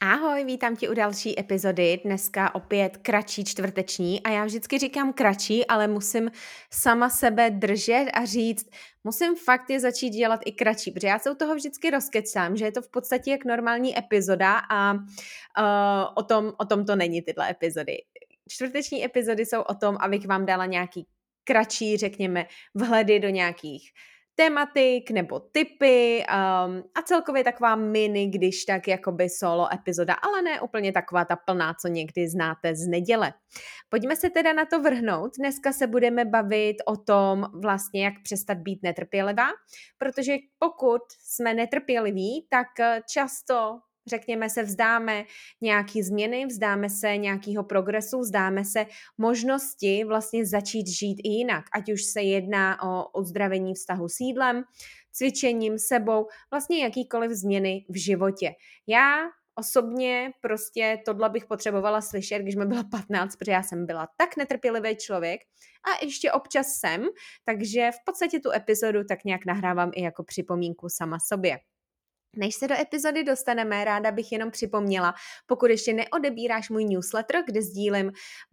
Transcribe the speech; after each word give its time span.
Ahoj, 0.00 0.44
vítám 0.44 0.76
tě 0.76 0.88
u 0.88 0.94
další 0.94 1.40
epizody, 1.40 2.00
dneska 2.04 2.54
opět 2.54 2.96
kratší 2.96 3.44
čtvrteční 3.44 4.22
a 4.22 4.30
já 4.30 4.44
vždycky 4.44 4.78
říkám 4.78 5.12
kratší, 5.12 5.66
ale 5.66 5.88
musím 5.88 6.30
sama 6.70 7.10
sebe 7.10 7.50
držet 7.50 8.06
a 8.14 8.24
říct, 8.24 8.70
musím 9.04 9.36
fakt 9.36 9.70
je 9.70 9.80
začít 9.80 10.10
dělat 10.10 10.40
i 10.44 10.52
kratší, 10.52 10.90
protože 10.90 11.06
já 11.06 11.18
se 11.18 11.30
u 11.30 11.34
toho 11.34 11.54
vždycky 11.54 11.90
rozkecám, 11.90 12.56
že 12.56 12.64
je 12.64 12.72
to 12.72 12.82
v 12.82 12.90
podstatě 12.90 13.30
jak 13.30 13.44
normální 13.44 13.98
epizoda 13.98 14.58
a 14.70 14.92
uh, 14.92 15.00
o, 16.14 16.22
tom, 16.22 16.52
o 16.58 16.64
tom 16.64 16.84
to 16.84 16.96
není 16.96 17.22
tyhle 17.22 17.50
epizody. 17.50 17.96
Čtvrteční 18.48 19.04
epizody 19.04 19.46
jsou 19.46 19.60
o 19.60 19.74
tom, 19.74 19.96
abych 20.00 20.26
vám 20.26 20.46
dala 20.46 20.66
nějaký 20.66 21.06
kratší, 21.44 21.96
řekněme, 21.96 22.46
vhledy 22.74 23.20
do 23.20 23.28
nějakých 23.28 23.92
tématik 24.38 25.10
nebo 25.10 25.40
typy 25.40 26.18
um, 26.18 26.82
a 26.94 27.02
celkově 27.04 27.44
taková 27.44 27.76
mini, 27.76 28.26
když 28.26 28.64
tak 28.64 28.88
jakoby 28.88 29.28
solo 29.28 29.74
epizoda, 29.74 30.14
ale 30.14 30.42
ne 30.42 30.60
úplně 30.60 30.92
taková 30.92 31.24
ta 31.24 31.36
plná, 31.36 31.74
co 31.82 31.88
někdy 31.88 32.28
znáte 32.28 32.74
z 32.74 32.86
neděle. 32.88 33.32
Pojďme 33.88 34.16
se 34.16 34.30
teda 34.30 34.52
na 34.52 34.64
to 34.64 34.80
vrhnout. 34.82 35.32
Dneska 35.38 35.72
se 35.72 35.86
budeme 35.86 36.24
bavit 36.24 36.76
o 36.86 36.96
tom 36.96 37.46
vlastně, 37.62 38.04
jak 38.04 38.14
přestat 38.22 38.58
být 38.58 38.82
netrpělivá, 38.82 39.48
protože 39.98 40.36
pokud 40.58 41.02
jsme 41.24 41.54
netrpěliví, 41.54 42.46
tak 42.50 42.66
často 43.10 43.78
řekněme 44.08 44.50
se, 44.50 44.62
vzdáme 44.62 45.24
nějaký 45.60 46.02
změny, 46.02 46.46
vzdáme 46.46 46.90
se 46.90 47.16
nějakého 47.16 47.64
progresu, 47.64 48.20
vzdáme 48.20 48.64
se 48.64 48.86
možnosti 49.18 50.04
vlastně 50.04 50.46
začít 50.46 50.86
žít 50.86 51.20
i 51.24 51.28
jinak, 51.28 51.64
ať 51.74 51.92
už 51.92 52.04
se 52.04 52.22
jedná 52.22 52.82
o 52.82 53.20
uzdravení 53.20 53.74
vztahu 53.74 54.08
s 54.08 54.20
jídlem, 54.20 54.64
cvičením, 55.12 55.78
sebou, 55.78 56.26
vlastně 56.50 56.82
jakýkoliv 56.82 57.30
změny 57.30 57.86
v 57.88 57.96
životě. 57.96 58.54
Já 58.86 59.16
osobně 59.58 60.32
prostě 60.40 60.98
tohle 61.04 61.30
bych 61.30 61.46
potřebovala 61.46 62.00
slyšet, 62.00 62.38
když 62.38 62.56
mi 62.56 62.66
byla 62.66 62.84
15, 62.84 63.36
protože 63.36 63.52
já 63.52 63.62
jsem 63.62 63.86
byla 63.86 64.08
tak 64.16 64.36
netrpělivý 64.36 64.96
člověk 64.96 65.40
a 65.84 66.04
ještě 66.04 66.32
občas 66.32 66.66
jsem, 66.66 67.06
takže 67.44 67.90
v 67.90 68.04
podstatě 68.04 68.40
tu 68.40 68.50
epizodu 68.50 69.04
tak 69.04 69.24
nějak 69.24 69.46
nahrávám 69.46 69.90
i 69.94 70.02
jako 70.02 70.24
připomínku 70.24 70.88
sama 70.88 71.18
sobě. 71.18 71.58
Než 72.36 72.54
se 72.54 72.68
do 72.68 72.74
epizody 72.80 73.24
dostaneme, 73.24 73.84
ráda 73.84 74.10
bych 74.10 74.32
jenom 74.32 74.50
připomněla, 74.50 75.14
pokud 75.46 75.70
ještě 75.70 75.92
neodebíráš 75.92 76.70
můj 76.70 76.84
newsletter, 76.84 77.42
kde 77.46 77.62
sdílím 77.62 78.12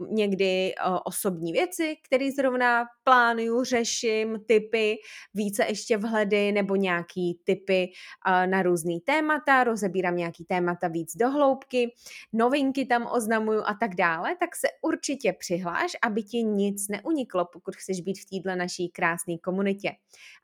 někdy 0.09 0.73
osobní 1.06 1.52
věci, 1.52 1.96
které 2.08 2.31
zrovna 2.31 2.86
plánuju, 3.03 3.64
řeším, 3.64 4.40
typy, 4.48 4.98
více 5.34 5.66
ještě 5.66 5.98
vhledy 5.98 6.52
nebo 6.52 6.76
nějaký 6.76 7.40
typy 7.44 7.92
na 8.46 8.62
různý 8.62 9.00
témata, 9.02 9.64
rozebírám 9.64 10.16
nějaký 10.16 10.46
témata 10.46 10.88
víc 10.88 11.16
do 11.16 11.30
hloubky, 11.30 11.94
novinky 12.34 12.86
tam 12.86 13.08
oznamuju 13.12 13.62
a 13.66 13.73
tak 13.80 13.96
dále, 13.96 14.36
tak 14.40 14.56
se 14.56 14.68
určitě 14.81 15.34
přihláš, 15.34 15.92
aby 16.02 16.23
ti 16.23 16.44
nic 16.44 16.88
neuniklo, 16.88 17.46
pokud 17.46 17.76
chceš 17.76 18.02
být 18.02 18.20
v 18.20 18.26
této 18.26 18.56
naší 18.56 18.90
krásné 18.90 19.38
komunitě. 19.38 19.92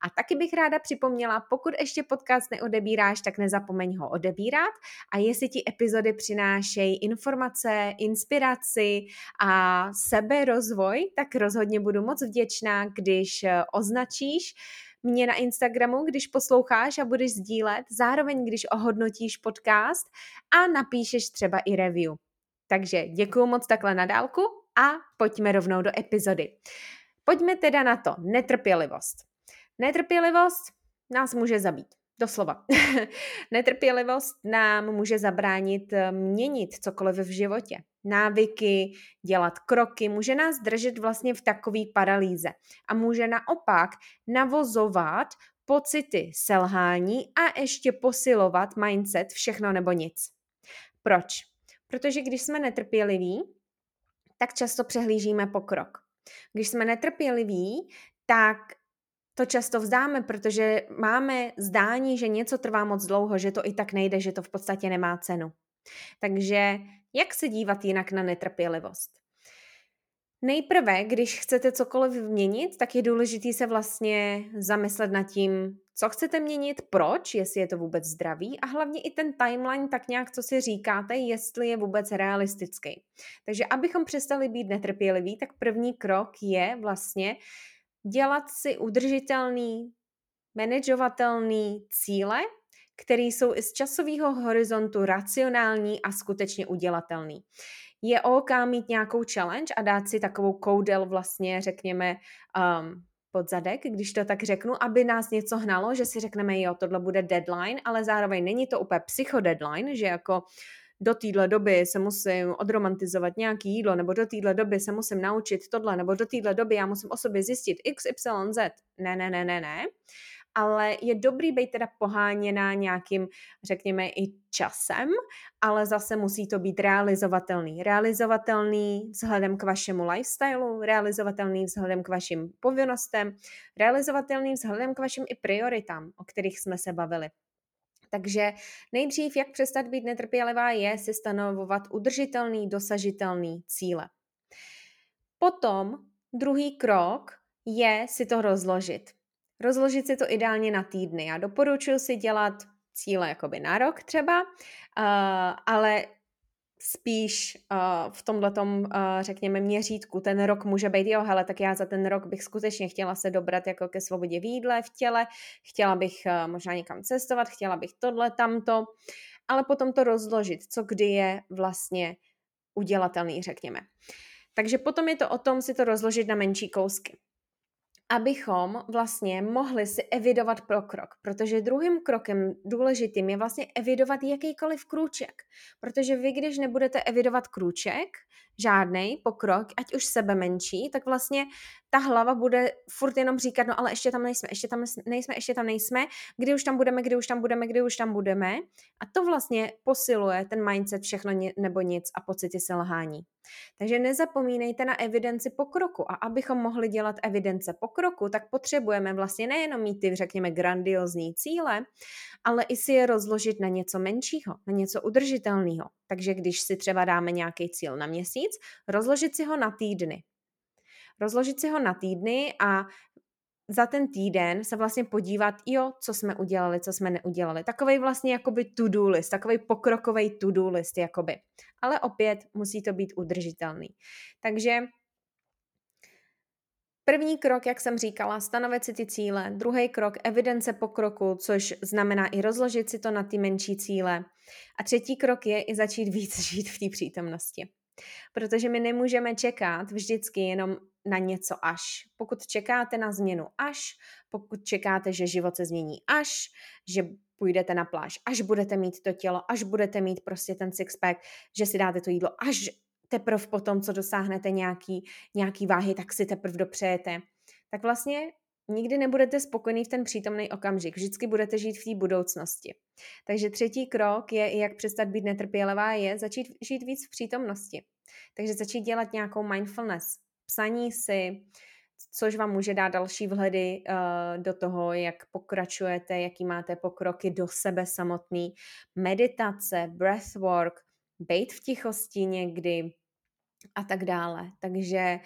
A 0.06 0.10
taky 0.10 0.36
bych 0.36 0.54
ráda 0.54 0.80
připomněla, 0.80 1.46
pokud 1.50 1.74
ještě 1.80 2.04
podcast 2.04 2.52
neodebíráš, 2.52 3.21
tak 3.22 3.38
nezapomeň 3.38 3.98
ho 3.98 4.10
odebírat 4.10 4.74
a 5.14 5.18
jestli 5.18 5.50
ti 5.50 5.64
epizody 5.70 6.14
přinášejí 6.14 6.98
informace, 6.98 7.94
inspiraci 8.00 9.06
a 9.42 9.86
seberozvoj, 9.94 11.12
tak 11.16 11.36
rozhodně 11.36 11.80
budu 11.80 12.02
moc 12.02 12.22
vděčná, 12.22 12.86
když 12.86 13.44
eh, 13.44 13.64
označíš 13.74 14.54
mě 15.04 15.28
na 15.28 15.34
Instagramu, 15.34 16.04
když 16.04 16.28
posloucháš 16.28 16.98
a 16.98 17.06
budeš 17.06 17.32
sdílet, 17.32 17.86
zároveň 17.92 18.46
když 18.46 18.72
ohodnotíš 18.72 19.38
podcast 19.38 20.08
a 20.52 20.68
napíšeš 20.68 21.30
třeba 21.30 21.60
i 21.60 21.76
review. 21.76 22.14
Takže 22.68 23.08
děkuji 23.08 23.46
moc 23.46 23.68
takhle 23.68 23.96
na 23.96 24.06
dálku 24.06 24.42
a 24.78 24.92
pojďme 25.18 25.52
rovnou 25.52 25.82
do 25.82 25.92
epizody. 26.00 26.58
Pojďme 27.24 27.56
teda 27.56 27.84
na 27.84 27.98
to, 27.98 28.16
netrpělivost. 28.20 29.18
Netrpělivost 29.78 30.74
nás 31.10 31.34
může 31.34 31.60
zabít. 31.60 32.01
Doslova. 32.22 32.66
Netrpělivost 33.52 34.36
nám 34.44 34.92
může 34.96 35.20
zabránit 35.20 35.94
eh, 35.94 36.12
měnit 36.12 36.74
cokoliv 36.74 37.16
v 37.16 37.32
životě. 37.32 37.78
Návyky, 38.04 38.94
dělat 39.26 39.60
kroky, 39.60 40.10
může 40.10 40.36
nás 40.36 40.60
držet 40.60 40.98
vlastně 40.98 41.34
v 41.34 41.42
takové 41.42 41.80
paralýze. 41.94 42.50
A 42.88 42.94
může 42.94 43.28
naopak 43.28 43.90
navozovat 44.28 45.28
pocity 45.66 46.32
selhání 46.36 47.26
a 47.36 47.60
ještě 47.60 47.92
posilovat 47.92 48.78
mindset 48.78 49.30
všechno 49.30 49.74
nebo 49.74 49.92
nic. 49.92 50.30
Proč? 51.04 51.34
Protože 51.88 52.22
když 52.22 52.42
jsme 52.42 52.60
netrpěliví, 52.60 53.44
tak 54.38 54.54
často 54.54 54.84
přehlížíme 54.84 55.48
pokrok. 55.48 55.98
Když 56.54 56.68
jsme 56.68 56.86
netrpěliví, 56.86 57.90
tak 58.26 58.58
to 59.42 59.46
často 59.46 59.80
vzdáme, 59.80 60.22
protože 60.22 60.82
máme 60.98 61.52
zdání, 61.58 62.18
že 62.18 62.28
něco 62.28 62.58
trvá 62.58 62.86
moc 62.86 63.06
dlouho, 63.06 63.38
že 63.38 63.52
to 63.52 63.66
i 63.66 63.74
tak 63.74 63.94
nejde, 63.94 64.20
že 64.20 64.32
to 64.32 64.42
v 64.42 64.50
podstatě 64.50 64.90
nemá 64.90 65.18
cenu. 65.18 65.52
Takže 66.20 66.78
jak 67.14 67.34
se 67.34 67.48
dívat 67.48 67.86
jinak 67.86 68.12
na 68.12 68.24
netrpělivost? 68.24 69.12
Nejprve, 70.42 71.04
když 71.04 71.40
chcete 71.40 71.72
cokoliv 71.72 72.14
změnit, 72.14 72.78
tak 72.78 72.96
je 72.96 73.02
důležité 73.02 73.54
se 73.54 73.68
vlastně 73.68 74.44
zamyslet 74.58 75.12
nad 75.12 75.24
tím, 75.24 75.80
co 75.96 76.10
chcete 76.10 76.40
měnit, 76.40 76.82
proč, 76.90 77.36
jestli 77.36 77.62
je 77.62 77.68
to 77.68 77.78
vůbec 77.78 78.06
zdravý 78.06 78.60
a 78.60 78.66
hlavně 78.66 79.02
i 79.02 79.12
ten 79.12 79.34
timeline, 79.34 79.88
tak 79.88 80.08
nějak, 80.08 80.32
co 80.32 80.44
si 80.44 80.62
říkáte, 80.62 81.16
jestli 81.16 81.68
je 81.68 81.78
vůbec 81.78 82.12
realistický. 82.12 83.02
Takže 83.46 83.66
abychom 83.66 84.06
přestali 84.06 84.50
být 84.50 84.68
netrpěliví, 84.70 85.38
tak 85.38 85.54
první 85.54 85.94
krok 85.94 86.32
je 86.42 86.78
vlastně 86.82 87.38
dělat 88.04 88.44
si 88.50 88.78
udržitelný, 88.78 89.92
manažovatelný 90.56 91.86
cíle, 91.90 92.40
které 93.04 93.24
jsou 93.24 93.56
i 93.56 93.62
z 93.62 93.74
časového 93.74 94.34
horizontu 94.34 95.06
racionální 95.06 96.02
a 96.02 96.12
skutečně 96.12 96.68
udělatelný. 96.68 97.44
Je 98.02 98.22
OK 98.22 98.50
mít 98.66 98.90
nějakou 98.90 99.24
challenge 99.34 99.74
a 99.78 99.82
dát 99.82 100.08
si 100.08 100.20
takovou 100.20 100.54
koudel 100.54 101.06
vlastně, 101.06 101.62
řekněme, 101.62 102.16
um, 102.82 103.04
pod 103.32 103.50
zadek, 103.50 103.82
když 103.84 104.14
to 104.14 104.26
tak 104.26 104.44
řeknu, 104.44 104.84
aby 104.84 105.04
nás 105.04 105.30
něco 105.30 105.58
hnalo, 105.58 105.96
že 105.96 106.06
si 106.06 106.20
řekneme, 106.20 106.60
jo, 106.60 106.76
tohle 106.80 107.00
bude 107.00 107.22
deadline, 107.22 107.82
ale 107.86 108.04
zároveň 108.04 108.44
není 108.44 108.68
to 108.68 108.80
úplně 108.80 109.00
psychodeadline, 109.00 109.96
že 109.96 110.06
jako 110.06 110.44
do 111.02 111.16
téhle 111.16 111.48
doby 111.48 111.86
se 111.86 112.00
musím 112.00 112.56
odromantizovat 112.58 113.38
nějaký 113.38 113.70
jídlo, 113.70 113.96
nebo 113.96 114.14
do 114.14 114.26
téhle 114.26 114.54
doby 114.54 114.80
se 114.80 114.92
musím 114.92 115.22
naučit 115.22 115.62
tohle, 115.72 115.96
nebo 115.96 116.16
do 116.16 116.26
téhle 116.26 116.54
doby 116.54 116.76
já 116.76 116.86
musím 116.86 117.10
o 117.12 117.18
sobě 117.18 117.44
zjistit 117.44 117.78
X, 117.84 118.06
Y, 118.06 118.54
Z. 118.54 118.72
Ne, 118.98 119.16
ne, 119.16 119.30
ne, 119.30 119.46
ne, 119.46 119.62
ne. 119.62 119.86
Ale 120.56 120.98
je 121.02 121.16
dobrý 121.16 121.52
být 121.52 121.72
teda 121.72 121.88
poháněná 122.00 122.74
nějakým, 122.74 123.28
řekněme, 123.64 124.08
i 124.10 124.34
časem, 124.50 125.10
ale 125.62 125.86
zase 125.86 126.16
musí 126.16 126.48
to 126.48 126.60
být 126.60 126.80
realizovatelný. 126.80 127.84
Realizovatelný 127.84 129.10
vzhledem 129.12 129.58
k 129.58 129.64
vašemu 129.64 130.10
lifestylu, 130.10 130.82
realizovatelný 130.82 131.66
vzhledem 131.66 132.04
k 132.04 132.10
vašim 132.10 132.50
povinnostem, 132.60 133.36
realizovatelný 133.78 134.54
vzhledem 134.54 134.94
k 134.94 135.00
vašim 135.00 135.26
i 135.30 135.36
prioritám, 135.36 136.12
o 136.18 136.24
kterých 136.24 136.60
jsme 136.60 136.78
se 136.78 136.94
bavili. 136.94 137.30
Takže 138.12 138.54
nejdřív, 138.92 139.36
jak 139.36 139.52
přestat 139.52 139.88
být 139.88 140.04
netrpělivá, 140.04 140.72
je 140.72 140.98
si 140.98 141.14
stanovovat 141.14 141.84
udržitelný, 141.92 142.70
dosažitelný 142.70 143.64
cíle. 143.68 144.10
Potom 145.40 145.98
druhý 146.34 146.78
krok 146.78 147.32
je 147.66 148.06
si 148.10 148.26
to 148.26 148.42
rozložit. 148.42 149.10
Rozložit 149.60 150.08
si 150.08 150.18
to 150.18 150.26
ideálně 150.32 150.72
na 150.72 150.84
týdny. 150.84 151.26
Já 151.26 151.38
doporučuji 151.38 152.00
si 152.00 152.16
dělat 152.16 152.54
cíle 152.94 153.30
jakoby 153.30 153.60
na 153.60 153.78
rok 153.78 154.04
třeba, 154.04 154.42
uh, 154.42 154.48
ale 155.66 156.06
spíš 156.84 157.58
uh, 157.72 158.14
v 158.14 158.24
tomhle 158.24 158.52
uh, 158.62 158.86
řekněme, 159.22 159.62
měřítku. 159.62 160.20
Ten 160.20 160.44
rok 160.44 160.66
může 160.66 160.90
být, 160.90 161.08
jo, 161.08 161.24
hele, 161.24 161.44
tak 161.44 161.60
já 161.60 161.76
za 161.76 161.86
ten 161.86 162.06
rok 162.06 162.26
bych 162.26 162.44
skutečně 162.44 162.90
chtěla 162.90 163.16
se 163.16 163.32
dobrat 163.32 163.68
jako 163.68 163.88
ke 163.88 164.02
svobodě 164.02 164.40
v 164.40 164.46
jídle, 164.46 164.82
v 164.82 164.90
těle, 164.98 165.28
chtěla 165.64 165.96
bych 165.96 166.14
uh, 166.26 166.52
možná 166.52 166.74
někam 166.74 167.04
cestovat, 167.04 167.50
chtěla 167.50 167.76
bych 167.76 167.92
tohle, 168.00 168.32
tamto, 168.32 168.86
ale 169.48 169.64
potom 169.64 169.94
to 169.94 170.04
rozložit, 170.04 170.64
co 170.64 170.84
kdy 170.84 171.06
je 171.06 171.42
vlastně 171.50 172.16
udělatelný, 172.76 173.42
řekněme. 173.42 173.80
Takže 174.54 174.78
potom 174.78 175.08
je 175.08 175.16
to 175.16 175.30
o 175.30 175.38
tom 175.38 175.62
si 175.62 175.74
to 175.74 175.84
rozložit 175.84 176.28
na 176.28 176.36
menší 176.36 176.70
kousky. 176.70 177.18
Abychom 178.12 178.84
vlastně 178.88 179.42
mohli 179.42 179.88
si 179.88 180.04
evidovat 180.04 180.62
pokrok, 180.62 181.10
protože 181.22 181.62
druhým 181.62 182.02
krokem 182.02 182.54
důležitým 182.66 183.30
je 183.30 183.38
vlastně 183.38 183.68
evidovat 183.76 184.24
jakýkoliv 184.24 184.86
krůček, 184.86 185.44
protože 185.80 186.16
vy, 186.16 186.32
když 186.32 186.58
nebudete 186.58 187.04
evidovat 187.04 187.48
krůček, 187.48 188.18
žádný 188.62 189.18
pokrok, 189.24 189.68
ať 189.78 189.94
už 189.94 190.06
sebe 190.06 190.36
menší, 190.36 190.90
tak 190.94 191.06
vlastně 191.06 191.46
ta 191.90 191.98
hlava 191.98 192.36
bude 192.36 192.72
furt 192.92 193.18
jenom 193.18 193.40
říkat, 193.40 193.68
no 193.68 193.80
ale 193.80 193.92
ještě 193.92 194.12
tam 194.12 194.24
nejsme, 194.24 194.50
ještě 194.52 194.68
tam 194.68 194.84
nejsme, 195.06 195.36
ještě 195.36 195.54
tam 195.54 195.66
nejsme, 195.66 196.06
kdy 196.38 196.54
už 196.54 196.64
tam 196.64 196.78
budeme, 196.78 197.02
kdy 197.02 197.16
už 197.16 197.28
tam 197.28 197.42
budeme, 197.42 197.68
kdy 197.68 197.82
už 197.82 197.96
tam 197.96 198.14
budeme. 198.14 198.56
A 199.00 199.06
to 199.14 199.26
vlastně 199.26 199.74
posiluje 199.84 200.46
ten 200.46 200.70
mindset 200.70 201.02
všechno 201.02 201.32
nebo 201.58 201.82
nic 201.82 202.04
a 202.16 202.22
pocity 202.22 202.60
selhání. 202.60 203.22
Takže 203.78 204.00
nezapomínejte 204.00 204.86
na 204.86 205.00
evidenci 205.00 205.50
pokroku 205.50 206.12
a 206.12 206.16
abychom 206.16 206.58
mohli 206.58 206.88
dělat 206.88 207.16
evidence 207.24 207.74
pokroku, 207.80 208.30
tak 208.30 208.50
potřebujeme 208.50 209.14
vlastně 209.14 209.48
nejenom 209.48 209.82
mít 209.82 210.00
ty, 210.00 210.16
řekněme, 210.16 210.52
grandiozní 210.52 211.34
cíle, 211.34 211.86
ale 212.44 212.64
i 212.64 212.76
si 212.76 212.94
je 212.94 213.06
rozložit 213.06 213.60
na 213.60 213.68
něco 213.68 214.00
menšího, 214.00 214.56
na 214.68 214.74
něco 214.74 215.02
udržitelného. 215.02 215.90
Takže 216.08 216.34
když 216.34 216.62
si 216.62 216.78
třeba 216.78 217.06
dáme 217.06 217.32
nějaký 217.32 217.70
cíl 217.70 217.98
na 217.98 218.08
měsíc, 218.08 218.51
rozložit 218.88 219.36
si 219.36 219.46
ho 219.46 219.58
na 219.58 219.72
týdny. 219.72 220.24
Rozložit 221.22 221.60
si 221.60 221.70
ho 221.70 221.80
na 221.80 221.94
týdny 221.94 222.54
a 222.60 222.86
za 223.70 223.86
ten 223.86 224.12
týden 224.12 224.64
se 224.64 224.76
vlastně 224.76 225.04
podívat, 225.04 225.56
jo, 225.66 225.92
co 226.02 226.14
jsme 226.14 226.36
udělali, 226.36 226.80
co 226.80 226.94
jsme 226.94 227.10
neudělali. 227.10 227.64
Takový 227.64 228.00
vlastně 228.00 228.32
jakoby 228.32 228.66
to-do 228.66 229.10
list, 229.10 229.30
takový 229.30 229.58
pokrokový 229.58 230.38
to-do 230.38 230.70
list 230.70 230.98
jakoby. 230.98 231.36
Ale 231.82 232.00
opět 232.00 232.40
musí 232.54 232.84
to 232.84 232.94
být 232.94 233.14
udržitelný. 233.16 233.88
Takže 234.42 234.80
První 237.06 237.38
krok, 237.38 237.66
jak 237.66 237.82
jsem 237.82 237.98
říkala, 237.98 238.40
stanovit 238.40 238.84
si 238.84 238.94
ty 238.94 239.06
cíle. 239.06 239.52
Druhý 239.56 239.90
krok, 239.90 240.14
evidence 240.24 240.74
pokroku, 240.74 241.36
což 241.36 241.74
znamená 241.82 242.28
i 242.28 242.42
rozložit 242.42 242.90
si 242.90 243.00
to 243.00 243.12
na 243.12 243.24
ty 243.24 243.38
menší 243.38 243.78
cíle. 243.78 244.26
A 244.80 244.84
třetí 244.84 245.18
krok 245.18 245.46
je 245.46 245.64
i 245.64 245.76
začít 245.76 246.10
víc 246.10 246.40
žít 246.50 246.70
v 246.70 246.80
té 246.80 246.86
přítomnosti. 246.92 247.70
Protože 248.34 248.70
my 248.70 248.80
nemůžeme 248.80 249.36
čekat 249.36 249.92
vždycky 249.92 250.42
jenom 250.42 250.78
na 251.06 251.18
něco 251.18 251.66
až. 251.66 251.82
Pokud 252.18 252.48
čekáte 252.48 252.98
na 252.98 253.12
změnu 253.12 253.48
až, 253.58 253.82
pokud 254.30 254.64
čekáte, 254.66 255.14
že 255.14 255.28
život 255.28 255.56
se 255.56 255.66
změní 255.66 255.98
až, 256.08 256.50
že 256.88 257.04
půjdete 257.36 257.74
na 257.74 257.86
pláž, 257.86 258.20
až 258.26 258.42
budete 258.42 258.78
mít 258.78 259.02
to 259.04 259.14
tělo, 259.14 259.52
až 259.52 259.64
budete 259.64 260.02
mít 260.02 260.22
prostě 260.24 260.56
ten 260.56 260.72
sixpack, 260.72 261.20
že 261.58 261.66
si 261.66 261.78
dáte 261.78 262.02
to 262.02 262.10
jídlo, 262.10 262.30
až 262.44 262.70
teprve 263.08 263.48
potom, 263.48 263.82
co 263.82 263.94
dosáhnete 263.94 264.52
nějaký, 264.52 265.06
nějaký 265.36 265.68
váhy, 265.68 265.94
tak 265.94 266.14
si 266.14 266.26
teprve 266.26 266.58
dopřejete. 266.58 267.22
Tak 267.70 267.82
vlastně 267.82 268.32
nikdy 268.68 268.98
nebudete 268.98 269.40
spokojení 269.40 269.86
v 269.86 269.88
ten 269.88 270.04
přítomný 270.04 270.52
okamžik. 270.52 270.96
Vždycky 270.96 271.28
budete 271.28 271.58
žít 271.58 271.78
v 271.78 271.84
té 271.84 271.96
budoucnosti. 271.96 272.76
Takže 273.28 273.50
třetí 273.50 273.88
krok 273.88 274.34
je, 274.34 274.58
jak 274.58 274.76
přestat 274.76 275.08
být 275.08 275.24
netrpělivá, 275.24 275.94
je 275.94 276.20
začít 276.20 276.48
žít 276.62 276.84
víc 276.84 277.08
v 277.08 277.10
přítomnosti. 277.10 277.84
Takže 278.34 278.54
začít 278.54 278.82
dělat 278.82 279.14
nějakou 279.14 279.44
mindfulness, 279.44 280.18
psaní 280.46 280.92
si, 280.92 281.46
což 282.12 282.36
vám 282.36 282.52
může 282.52 282.74
dát 282.74 282.90
další 282.90 283.28
vhledy 283.28 283.84
uh, 283.90 284.44
do 284.44 284.54
toho, 284.54 284.94
jak 284.94 285.26
pokračujete, 285.32 286.20
jaký 286.20 286.46
máte 286.46 286.76
pokroky 286.76 287.32
do 287.32 287.48
sebe 287.48 287.86
samotný, 287.86 288.54
meditace, 288.96 289.88
breathwork, 289.92 290.74
být 291.20 291.54
v 291.54 291.60
tichosti 291.60 292.26
někdy, 292.26 292.92
a 293.76 293.84
tak 293.84 294.06
dále. 294.06 294.52
Takže 294.60 295.20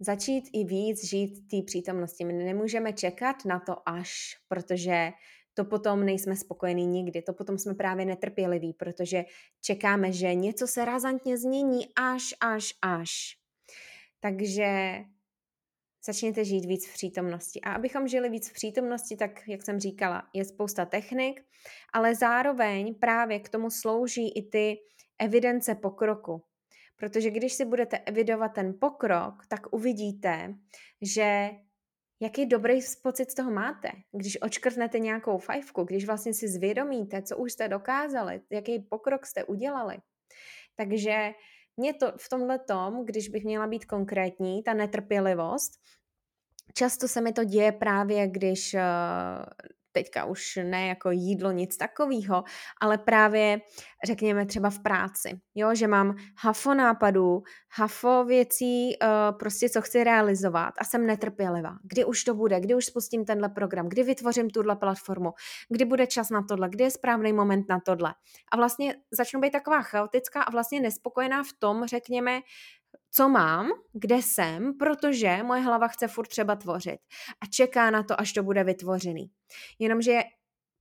začít 0.00 0.44
i 0.52 0.64
víc 0.64 1.04
žít 1.04 1.48
té 1.50 1.62
přítomnosti. 1.66 2.24
My 2.24 2.32
nemůžeme 2.32 2.92
čekat 2.92 3.44
na 3.44 3.60
to 3.60 3.88
až, 3.88 4.36
protože 4.48 5.10
to 5.58 5.64
potom 5.64 6.06
nejsme 6.06 6.36
spokojení 6.36 6.86
nikdy. 6.86 7.22
To 7.22 7.32
potom 7.32 7.58
jsme 7.58 7.74
právě 7.74 8.06
netrpěliví, 8.06 8.72
protože 8.72 9.24
čekáme, 9.60 10.12
že 10.12 10.34
něco 10.34 10.66
se 10.66 10.84
razantně 10.84 11.38
změní 11.38 11.86
až, 11.96 12.34
až, 12.40 12.74
až. 12.82 13.10
Takže 14.20 14.98
začněte 16.06 16.44
žít 16.44 16.64
víc 16.64 16.88
v 16.88 16.92
přítomnosti. 16.92 17.60
A 17.60 17.72
abychom 17.72 18.08
žili 18.08 18.28
víc 18.28 18.50
v 18.50 18.52
přítomnosti, 18.52 19.16
tak, 19.16 19.48
jak 19.48 19.62
jsem 19.62 19.80
říkala, 19.80 20.22
je 20.34 20.44
spousta 20.44 20.84
technik, 20.84 21.42
ale 21.92 22.14
zároveň 22.14 22.94
právě 22.94 23.40
k 23.40 23.48
tomu 23.48 23.70
slouží 23.70 24.38
i 24.38 24.42
ty 24.42 24.76
evidence 25.18 25.74
pokroku. 25.74 26.42
Protože 26.96 27.30
když 27.30 27.52
si 27.52 27.64
budete 27.64 27.98
evidovat 27.98 28.48
ten 28.48 28.74
pokrok, 28.80 29.46
tak 29.48 29.72
uvidíte, 29.72 30.54
že 31.02 31.50
jaký 32.20 32.46
dobrý 32.46 32.80
pocit 33.02 33.30
z 33.30 33.34
toho 33.34 33.50
máte. 33.50 33.90
Když 34.12 34.42
očkrtnete 34.42 34.98
nějakou 34.98 35.38
fajfku, 35.38 35.84
když 35.84 36.06
vlastně 36.06 36.34
si 36.34 36.48
zvědomíte, 36.48 37.22
co 37.22 37.36
už 37.36 37.52
jste 37.52 37.68
dokázali, 37.68 38.40
jaký 38.50 38.78
pokrok 38.78 39.26
jste 39.26 39.44
udělali. 39.44 39.98
Takže 40.76 41.30
mě 41.76 41.94
to 41.94 42.12
v 42.18 42.28
tomhle 42.28 42.58
tom, 42.58 43.04
když 43.04 43.28
bych 43.28 43.44
měla 43.44 43.66
být 43.66 43.84
konkrétní, 43.84 44.62
ta 44.62 44.74
netrpělivost, 44.74 45.72
často 46.74 47.08
se 47.08 47.20
mi 47.20 47.32
to 47.32 47.44
děje 47.44 47.72
právě, 47.72 48.28
když 48.28 48.74
uh, 48.74 48.80
teďka 49.98 50.24
už 50.24 50.58
ne 50.62 50.86
jako 50.86 51.10
jídlo, 51.10 51.52
nic 51.52 51.76
takového, 51.76 52.44
ale 52.80 52.98
právě 52.98 53.60
řekněme 54.04 54.46
třeba 54.46 54.70
v 54.70 54.78
práci, 54.78 55.40
jo, 55.54 55.74
že 55.74 55.86
mám 55.86 56.14
hafo 56.38 56.74
nápadů, 56.74 57.42
hafo 57.78 58.24
věcí, 58.24 58.96
uh, 59.02 59.38
prostě 59.38 59.68
co 59.68 59.82
chci 59.82 60.04
realizovat 60.04 60.74
a 60.78 60.84
jsem 60.84 61.06
netrpělivá. 61.06 61.76
Kdy 61.82 62.04
už 62.04 62.24
to 62.24 62.34
bude, 62.34 62.60
kdy 62.60 62.74
už 62.74 62.84
spustím 62.84 63.24
tenhle 63.24 63.48
program, 63.48 63.88
kdy 63.88 64.02
vytvořím 64.02 64.50
tuhle 64.50 64.76
platformu, 64.76 65.30
kdy 65.68 65.84
bude 65.84 66.06
čas 66.06 66.30
na 66.30 66.42
tohle, 66.42 66.68
kdy 66.68 66.84
je 66.84 66.90
správný 66.90 67.32
moment 67.32 67.68
na 67.68 67.80
tohle. 67.80 68.14
A 68.52 68.56
vlastně 68.56 68.94
začnu 69.10 69.40
být 69.40 69.50
taková 69.50 69.82
chaotická 69.82 70.42
a 70.42 70.50
vlastně 70.50 70.80
nespokojená 70.80 71.42
v 71.42 71.52
tom, 71.58 71.86
řekněme, 71.86 72.40
co 73.10 73.28
mám, 73.28 73.68
kde 73.92 74.16
jsem, 74.16 74.78
protože 74.78 75.42
moje 75.42 75.60
hlava 75.60 75.88
chce 75.88 76.08
furt 76.08 76.26
třeba 76.28 76.56
tvořit 76.56 76.98
a 77.40 77.46
čeká 77.46 77.90
na 77.90 78.02
to, 78.02 78.20
až 78.20 78.32
to 78.32 78.42
bude 78.42 78.64
vytvořený. 78.64 79.30
Jenomže 79.78 80.20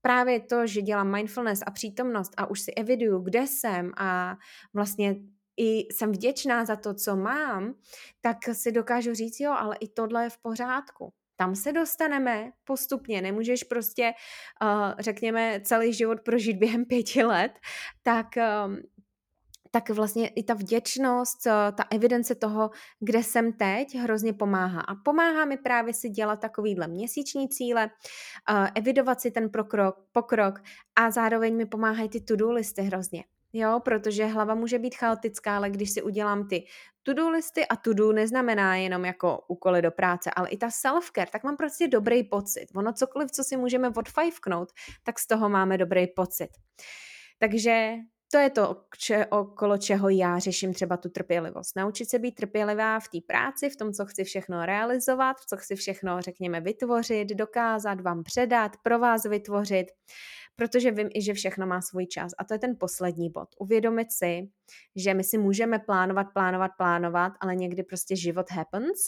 právě 0.02 0.40
to, 0.40 0.68
že 0.68 0.82
dělám 0.82 1.12
mindfulness 1.12 1.60
a 1.66 1.72
přítomnost 1.72 2.32
a 2.38 2.50
už 2.50 2.62
si 2.62 2.74
eviduju, 2.74 3.20
kde 3.20 3.48
jsem 3.48 3.92
a 3.98 4.36
vlastně 4.74 5.16
i 5.58 5.94
jsem 5.94 6.12
vděčná 6.12 6.66
za 6.66 6.76
to, 6.76 6.94
co 6.94 7.16
mám, 7.16 7.74
tak 8.22 8.38
si 8.54 8.72
dokážu 8.72 9.14
říct, 9.14 9.40
jo, 9.40 9.52
ale 9.52 9.76
i 9.80 9.88
tohle 9.88 10.24
je 10.24 10.30
v 10.30 10.38
pořádku. 10.38 11.14
Tam 11.36 11.56
se 11.56 11.74
dostaneme 11.74 12.52
postupně, 12.64 13.22
nemůžeš 13.22 13.64
prostě, 13.64 14.14
uh, 14.64 14.94
řekněme, 15.00 15.62
celý 15.64 15.94
život 15.94 16.22
prožít 16.26 16.58
během 16.58 16.86
pěti 16.86 17.24
let, 17.24 17.52
tak 18.04 18.28
um, 18.66 18.78
tak 19.72 19.90
vlastně 19.90 20.28
i 20.28 20.44
ta 20.44 20.54
vděčnost, 20.54 21.48
eh, 21.48 21.52
ta 21.52 21.84
evidence 21.92 22.36
toho, 22.36 22.70
kde 23.00 23.24
jsem 23.24 23.54
teď, 23.54 23.96
hrozně 23.96 24.34
pomáhá. 24.34 24.82
A 24.82 24.96
pomáhá 24.96 25.46
mi 25.46 25.58
právě 25.58 25.94
si 25.94 26.10
dělat 26.10 26.40
takovýhle 26.40 26.88
měsíční 26.88 27.50
cíle, 27.50 27.90
eh, 28.50 28.72
evidovat 28.76 29.22
si 29.22 29.32
ten 29.32 29.50
pokrok, 29.54 29.96
pokrok 30.12 30.62
a 30.96 31.12
zároveň 31.12 31.56
mi 31.56 31.66
pomáhají 31.66 32.10
ty 32.10 32.22
to-do 32.22 32.52
listy 32.52 32.82
hrozně. 32.82 33.24
Jo, 33.54 33.80
protože 33.86 34.26
hlava 34.26 34.56
může 34.56 34.80
být 34.80 34.96
chaotická, 34.96 35.56
ale 35.58 35.70
když 35.70 35.92
si 35.92 36.02
udělám 36.02 36.48
ty 36.48 36.66
to-do 37.04 37.30
listy 37.30 37.66
a 37.68 37.76
to-do 37.76 38.12
neznamená 38.12 38.76
jenom 38.76 39.06
jako 39.06 39.46
úkoly 39.48 39.82
do 39.82 39.92
práce, 39.92 40.32
ale 40.36 40.50
i 40.50 40.58
ta 40.58 40.68
self-care, 40.68 41.30
tak 41.32 41.44
mám 41.44 41.58
prostě 41.58 41.88
dobrý 41.88 42.24
pocit. 42.24 42.68
Ono 42.76 42.94
cokoliv, 42.94 43.32
co 43.32 43.44
si 43.44 43.58
můžeme 43.58 43.90
odfajfknout, 43.90 44.70
tak 45.04 45.20
z 45.20 45.28
toho 45.28 45.50
máme 45.50 45.78
dobrý 45.78 46.08
pocit. 46.08 46.50
Takže 47.40 47.94
to 48.32 48.38
je 48.38 48.50
to, 48.50 48.82
če, 48.98 49.26
okolo 49.26 49.78
čeho 49.78 50.10
já 50.10 50.40
řeším 50.40 50.74
třeba 50.74 50.98
tu 50.98 51.10
trpělivost. 51.10 51.76
Naučit 51.76 52.10
se 52.10 52.20
být 52.20 52.36
trpělivá 52.36 53.00
v 53.00 53.08
té 53.08 53.18
práci, 53.28 53.70
v 53.70 53.76
tom, 53.76 53.94
co 53.94 54.06
chci 54.06 54.24
všechno 54.24 54.66
realizovat, 54.66 55.38
co 55.40 55.58
chci 55.58 55.76
všechno, 55.76 56.22
řekněme, 56.22 56.62
vytvořit, 56.62 57.30
dokázat, 57.30 58.02
vám 58.02 58.24
předat, 58.24 58.72
pro 58.84 59.00
vás 59.00 59.24
vytvořit, 59.24 59.88
protože 60.56 60.92
vím 60.92 61.10
i, 61.14 61.22
že 61.22 61.34
všechno 61.34 61.68
má 61.68 61.82
svůj 61.82 62.06
čas. 62.06 62.32
A 62.38 62.44
to 62.44 62.54
je 62.54 62.60
ten 62.60 62.76
poslední 62.80 63.30
bod. 63.30 63.50
Uvědomit 63.60 64.12
si, 64.12 64.50
že 64.96 65.14
my 65.14 65.24
si 65.24 65.38
můžeme 65.38 65.80
plánovat, 65.80 66.28
plánovat, 66.34 66.72
plánovat, 66.78 67.34
ale 67.40 67.56
někdy 67.56 67.84
prostě 67.84 68.16
život 68.16 68.52
happens. 68.52 69.00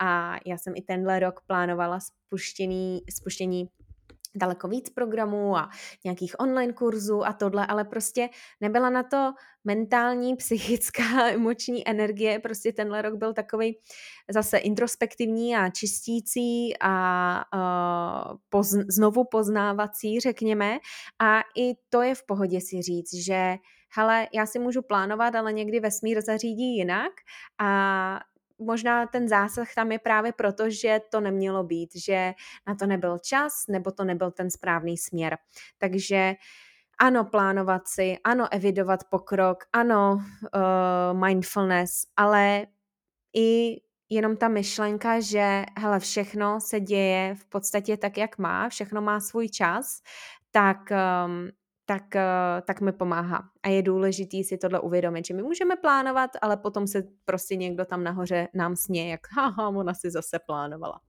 A 0.00 0.38
já 0.46 0.58
jsem 0.58 0.72
i 0.76 0.82
tenhle 0.82 1.18
rok 1.18 1.40
plánovala 1.46 1.98
spuštění, 2.00 3.00
spuštění 3.10 3.68
daleko 4.34 4.68
víc 4.68 4.90
programů 4.90 5.56
a 5.56 5.70
nějakých 6.04 6.34
online 6.38 6.72
kurzů 6.72 7.26
a 7.26 7.32
tohle, 7.32 7.66
ale 7.66 7.84
prostě 7.84 8.28
nebyla 8.60 8.90
na 8.90 9.02
to 9.02 9.32
mentální, 9.64 10.36
psychická, 10.36 11.28
emoční 11.28 11.88
energie. 11.88 12.38
Prostě 12.38 12.72
tenhle 12.72 13.02
rok 13.02 13.14
byl 13.14 13.32
takový 13.34 13.78
zase 14.30 14.58
introspektivní 14.58 15.56
a 15.56 15.70
čistící 15.70 16.74
a 16.80 17.44
uh, 17.54 18.36
poz, 18.48 18.70
znovu 18.70 19.24
poznávací, 19.24 20.20
řekněme. 20.20 20.78
A 21.20 21.40
i 21.40 21.74
to 21.88 22.02
je 22.02 22.14
v 22.14 22.26
pohodě 22.26 22.60
si 22.60 22.82
říct, 22.82 23.14
že 23.14 23.56
hele, 23.96 24.28
já 24.32 24.46
si 24.46 24.58
můžu 24.58 24.82
plánovat, 24.82 25.34
ale 25.34 25.52
někdy 25.52 25.80
vesmír 25.80 26.20
zařídí 26.20 26.76
jinak 26.76 27.12
a 27.60 28.20
možná 28.58 29.06
ten 29.06 29.28
zásah 29.28 29.74
tam 29.74 29.92
je 29.92 29.98
právě 29.98 30.32
proto, 30.32 30.70
že 30.70 31.00
to 31.10 31.20
nemělo 31.20 31.64
být, 31.64 31.90
že 31.96 32.34
na 32.66 32.74
to 32.74 32.86
nebyl 32.86 33.18
čas, 33.18 33.52
nebo 33.68 33.90
to 33.90 34.04
nebyl 34.04 34.30
ten 34.30 34.50
správný 34.50 34.98
směr. 34.98 35.38
Takže 35.78 36.34
ano, 36.98 37.24
plánovat 37.24 37.88
si, 37.88 38.18
ano, 38.24 38.48
evidovat 38.50 39.04
pokrok, 39.10 39.64
ano, 39.72 40.14
uh, 40.14 41.18
mindfulness, 41.26 42.06
ale 42.16 42.66
i 43.36 43.80
jenom 44.08 44.36
ta 44.36 44.48
myšlenka, 44.48 45.20
že 45.20 45.64
hele, 45.78 46.00
všechno 46.00 46.60
se 46.60 46.80
děje 46.80 47.34
v 47.34 47.46
podstatě 47.46 47.96
tak, 47.96 48.18
jak 48.18 48.38
má, 48.38 48.68
všechno 48.68 49.02
má 49.02 49.20
svůj 49.20 49.48
čas, 49.48 50.02
tak 50.50 50.78
um, 50.90 51.50
tak, 51.86 52.16
eh, 52.16 52.62
tak 52.66 52.80
mi 52.80 52.92
pomáhá. 52.92 53.42
A 53.62 53.68
je 53.68 53.82
důležitý 53.82 54.44
si 54.44 54.58
tohle 54.58 54.80
uvědomit, 54.80 55.26
že 55.26 55.34
my 55.34 55.42
můžeme 55.42 55.76
plánovat, 55.76 56.30
ale 56.42 56.56
potom 56.56 56.86
se 56.86 57.02
prostě 57.24 57.56
někdo 57.56 57.84
tam 57.84 58.04
nahoře 58.04 58.48
nám 58.54 58.76
sně, 58.76 59.10
jak 59.10 59.20
haha, 59.36 59.68
ona 59.68 59.94
si 59.94 60.10
zase 60.10 60.38
plánovala. 60.46 61.00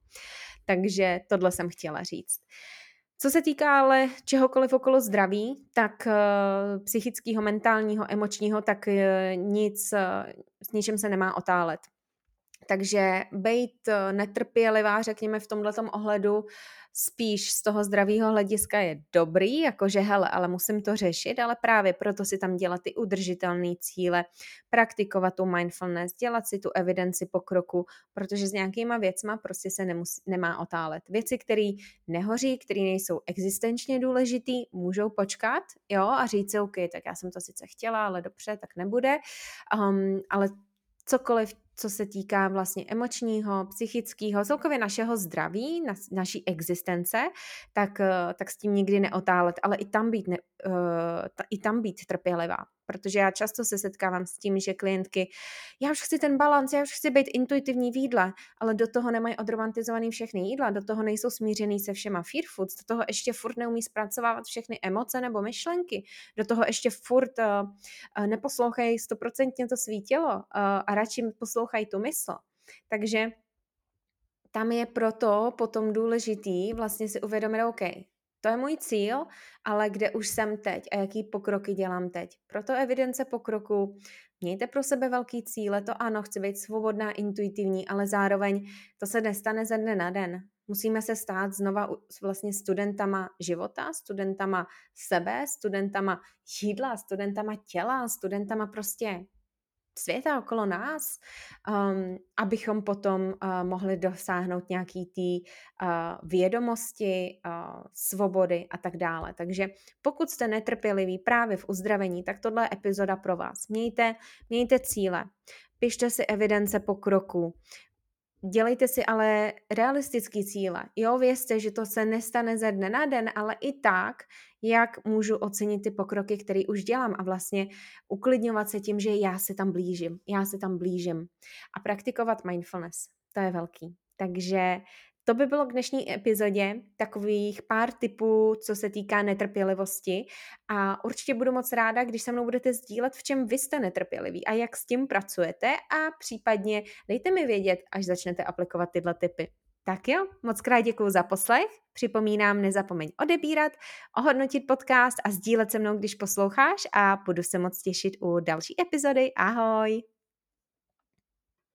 Takže 0.65 1.19
tohle 1.29 1.51
jsem 1.51 1.69
chtěla 1.69 2.03
říct. 2.03 2.39
Co 3.17 3.29
se 3.29 3.41
týká 3.41 3.79
ale 3.79 4.09
čehokoliv 4.25 4.73
okolo 4.73 5.01
zdraví, 5.01 5.67
tak 5.73 6.07
uh, 6.07 6.83
psychického, 6.83 7.41
mentálního, 7.41 8.05
emočního, 8.09 8.61
tak 8.61 8.87
uh, 8.87 9.43
nic, 9.43 9.87
s 10.69 10.71
ničím 10.73 10.97
se 10.97 11.09
nemá 11.09 11.37
otálet. 11.37 11.79
Takže 12.67 13.23
být 13.31 13.89
netrpělivá, 14.11 15.01
řekněme 15.01 15.39
v 15.39 15.47
tomto 15.47 15.69
ohledu, 15.91 16.45
spíš 16.97 17.51
z 17.51 17.61
toho 17.61 17.83
zdravého 17.83 18.31
hlediska 18.31 18.79
je 18.79 19.01
dobrý, 19.13 19.59
jakože 19.59 19.99
hele, 19.99 20.29
ale 20.29 20.47
musím 20.47 20.81
to 20.81 20.95
řešit, 20.95 21.39
ale 21.39 21.55
právě 21.61 21.93
proto 21.93 22.25
si 22.25 22.37
tam 22.37 22.55
dělat 22.55 22.81
ty 22.83 22.95
udržitelné 22.95 23.73
cíle, 23.79 24.25
praktikovat 24.69 25.35
tu 25.35 25.45
mindfulness, 25.45 26.13
dělat 26.13 26.47
si 26.47 26.59
tu 26.59 26.69
evidenci 26.75 27.25
pokroku, 27.25 27.85
protože 28.13 28.47
s 28.47 28.51
nějakýma 28.51 28.97
věcma 28.97 29.37
prostě 29.37 29.69
se 29.71 29.85
nemusí, 29.85 30.21
nemá 30.27 30.59
otálet. 30.59 31.03
Věci, 31.09 31.37
které 31.37 31.69
nehoří, 32.07 32.57
které 32.57 32.81
nejsou 32.81 33.21
existenčně 33.25 33.99
důležitý, 33.99 34.63
můžou 34.71 35.09
počkat, 35.09 35.63
jo, 35.89 36.03
a 36.03 36.25
říct 36.25 36.51
si, 36.51 36.59
OK, 36.59 36.75
tak 36.91 37.03
já 37.05 37.15
jsem 37.15 37.31
to 37.31 37.41
sice 37.41 37.65
chtěla, 37.67 38.05
ale 38.05 38.21
dobře, 38.21 38.57
tak 38.57 38.69
nebude, 38.75 39.17
um, 39.77 40.21
ale 40.29 40.47
cokoliv, 41.05 41.53
co 41.75 41.89
se 41.89 42.05
týká 42.05 42.47
vlastně 42.47 42.85
emočního, 42.87 43.65
psychického, 43.65 44.45
celkově 44.45 44.77
našeho 44.77 45.17
zdraví, 45.17 45.81
na, 45.81 45.93
naší 46.11 46.47
existence, 46.47 47.17
tak, 47.73 47.99
eh, 47.99 48.33
tak 48.39 48.51
s 48.51 48.57
tím 48.57 48.73
nikdy 48.73 48.99
neotálet, 48.99 49.59
ale 49.63 49.75
i 49.75 49.85
tam 49.85 50.11
být, 50.11 50.27
ne, 50.27 50.37
uh, 50.65 50.73
ta, 51.35 51.43
i 51.49 51.57
tam 51.57 51.81
být 51.81 52.05
trpělivá. 52.07 52.57
Protože 52.85 53.19
já 53.19 53.31
často 53.31 53.65
se 53.65 53.77
setkávám 53.77 54.25
s 54.25 54.37
tím, 54.37 54.59
že 54.59 54.73
klientky, 54.73 55.29
já 55.81 55.91
už 55.91 56.01
chci 56.01 56.19
ten 56.19 56.37
balans, 56.37 56.73
já 56.73 56.81
už 56.81 56.91
chci 56.93 57.09
být 57.09 57.27
intuitivní 57.33 57.91
v 57.91 57.97
jídle, 57.97 58.33
ale 58.61 58.73
do 58.73 58.87
toho 58.87 59.11
nemají 59.11 59.37
odromantizovaný 59.37 60.11
všechny 60.11 60.41
jídla, 60.41 60.69
do 60.69 60.83
toho 60.83 61.03
nejsou 61.03 61.29
smířený 61.29 61.79
se 61.79 61.93
všema 61.93 62.23
fear 62.31 62.43
foods, 62.55 62.75
do 62.75 62.95
toho 62.95 63.03
ještě 63.07 63.33
furt 63.33 63.57
neumí 63.57 63.81
zpracovávat 63.81 64.45
všechny 64.45 64.79
emoce 64.83 65.21
nebo 65.21 65.41
myšlenky, 65.41 66.03
do 66.37 66.45
toho 66.45 66.63
ještě 66.67 66.89
furt 66.89 67.39
uh, 67.39 68.27
neposlouchají 68.27 68.99
stoprocentně 68.99 69.67
to 69.67 69.77
svý 69.77 70.01
tělo 70.01 70.35
uh, 70.35 70.41
a 70.87 70.95
radši 70.95 71.23
poslouchají 71.39 71.85
tu 71.85 71.99
mysl. 71.99 72.33
Takže 72.89 73.27
tam 74.51 74.71
je 74.71 74.85
proto 74.85 75.53
potom 75.57 75.93
důležitý 75.93 76.73
vlastně 76.73 77.09
si 77.09 77.21
uvědomit, 77.21 77.63
OK, 77.63 77.81
to 78.45 78.49
je 78.49 78.57
můj 78.57 78.77
cíl, 78.77 79.25
ale 79.63 79.89
kde 79.89 80.11
už 80.11 80.27
jsem 80.27 80.57
teď 80.57 80.83
a 80.91 80.97
jaký 80.97 81.23
pokroky 81.23 81.73
dělám 81.73 82.09
teď. 82.09 82.37
Proto 82.47 82.73
evidence 82.73 83.25
pokroku, 83.25 83.97
mějte 84.41 84.67
pro 84.67 84.83
sebe 84.83 85.09
velký 85.09 85.43
cíle, 85.43 85.81
to 85.81 86.01
ano, 86.01 86.23
chci 86.23 86.39
být 86.39 86.57
svobodná, 86.57 87.11
intuitivní, 87.11 87.87
ale 87.87 88.07
zároveň 88.07 88.67
to 88.97 89.07
se 89.07 89.21
nestane 89.21 89.65
ze 89.65 89.77
dne 89.77 89.95
na 89.95 90.09
den. 90.09 90.39
Musíme 90.67 91.01
se 91.01 91.15
stát 91.15 91.53
znova 91.53 91.89
vlastně 92.21 92.53
studentama 92.53 93.29
života, 93.39 93.93
studentama 93.93 94.67
sebe, 94.95 95.45
studentama 95.47 96.21
jídla, 96.61 96.97
studentama 96.97 97.55
těla, 97.71 98.07
studentama 98.07 98.67
prostě 98.67 99.25
světa 99.99 100.39
okolo 100.39 100.65
nás, 100.65 101.19
um, 101.69 102.17
abychom 102.37 102.81
potom 102.81 103.21
uh, 103.21 103.33
mohli 103.63 103.97
dosáhnout 103.97 104.69
nějaký 104.69 105.05
té 105.05 105.49
uh, 105.85 106.29
vědomosti, 106.29 107.39
uh, 107.45 107.83
svobody 107.93 108.67
a 108.69 108.77
tak 108.77 108.97
dále. 108.97 109.33
Takže 109.33 109.67
pokud 110.01 110.29
jste 110.29 110.47
netrpěliví 110.47 111.19
právě 111.19 111.57
v 111.57 111.69
uzdravení, 111.69 112.23
tak 112.23 112.39
tohle 112.39 112.63
je 112.63 112.69
epizoda 112.73 113.15
pro 113.15 113.37
vás. 113.37 113.67
Mějte, 113.67 114.15
mějte 114.49 114.79
cíle, 114.79 115.23
pište 115.79 116.09
si 116.09 116.25
evidence 116.25 116.79
pokroku, 116.79 117.53
Dělejte 118.53 118.87
si 118.87 119.05
ale 119.05 119.53
realistický 119.71 120.45
cíle. 120.45 120.83
Jo, 120.95 121.17
vězte, 121.17 121.59
že 121.59 121.71
to 121.71 121.85
se 121.85 122.05
nestane 122.05 122.57
ze 122.57 122.71
dne 122.71 122.89
na 122.89 123.05
den, 123.05 123.29
ale 123.35 123.55
i 123.61 123.73
tak, 123.73 124.15
jak 124.61 125.05
můžu 125.05 125.35
ocenit 125.35 125.83
ty 125.83 125.91
pokroky, 125.91 126.37
které 126.37 126.61
už 126.67 126.83
dělám 126.83 127.15
a 127.19 127.23
vlastně 127.23 127.67
uklidňovat 128.07 128.69
se 128.69 128.79
tím, 128.79 128.99
že 128.99 129.09
já 129.09 129.39
se 129.39 129.53
tam 129.53 129.71
blížím, 129.71 130.19
já 130.27 130.45
se 130.45 130.57
tam 130.57 130.77
blížím. 130.77 131.27
A 131.77 131.79
praktikovat 131.79 132.45
mindfulness, 132.45 133.07
to 133.33 133.39
je 133.39 133.51
velký. 133.51 133.95
Takže 134.17 134.77
to 135.25 135.33
by 135.33 135.45
bylo 135.45 135.65
k 135.65 135.71
dnešní 135.71 136.13
epizodě 136.13 136.75
takových 136.97 137.61
pár 137.61 137.91
tipů, 137.91 138.55
co 138.65 138.75
se 138.75 138.89
týká 138.89 139.21
netrpělivosti 139.21 140.25
a 140.67 141.05
určitě 141.05 141.33
budu 141.33 141.51
moc 141.51 141.71
ráda, 141.71 142.03
když 142.03 142.21
se 142.21 142.31
mnou 142.31 142.43
budete 142.43 142.73
sdílet, 142.73 143.13
v 143.15 143.23
čem 143.23 143.47
vy 143.47 143.57
jste 143.57 143.79
netrpěliví 143.79 144.45
a 144.45 144.53
jak 144.53 144.77
s 144.77 144.85
tím 144.85 145.07
pracujete 145.07 145.67
a 145.67 146.11
případně 146.19 146.83
dejte 147.07 147.31
mi 147.31 147.45
vědět, 147.45 147.79
až 147.91 148.05
začnete 148.05 148.43
aplikovat 148.43 148.89
tyhle 148.93 149.13
typy. 149.13 149.51
Tak 149.83 150.07
jo, 150.07 150.27
moc 150.43 150.61
krát 150.61 150.81
děkuji 150.81 151.09
za 151.09 151.23
poslech. 151.23 151.67
Připomínám, 151.93 152.61
nezapomeň 152.61 153.11
odebírat, 153.21 153.71
ohodnotit 154.17 154.63
podcast 154.67 155.17
a 155.23 155.31
sdílet 155.31 155.71
se 155.71 155.79
mnou, 155.79 155.97
když 155.97 156.15
posloucháš 156.15 156.81
a 156.93 157.17
budu 157.25 157.43
se 157.43 157.59
moc 157.59 157.81
těšit 157.81 158.13
u 158.21 158.39
další 158.39 158.81
epizody. 158.81 159.33
Ahoj! 159.33 160.14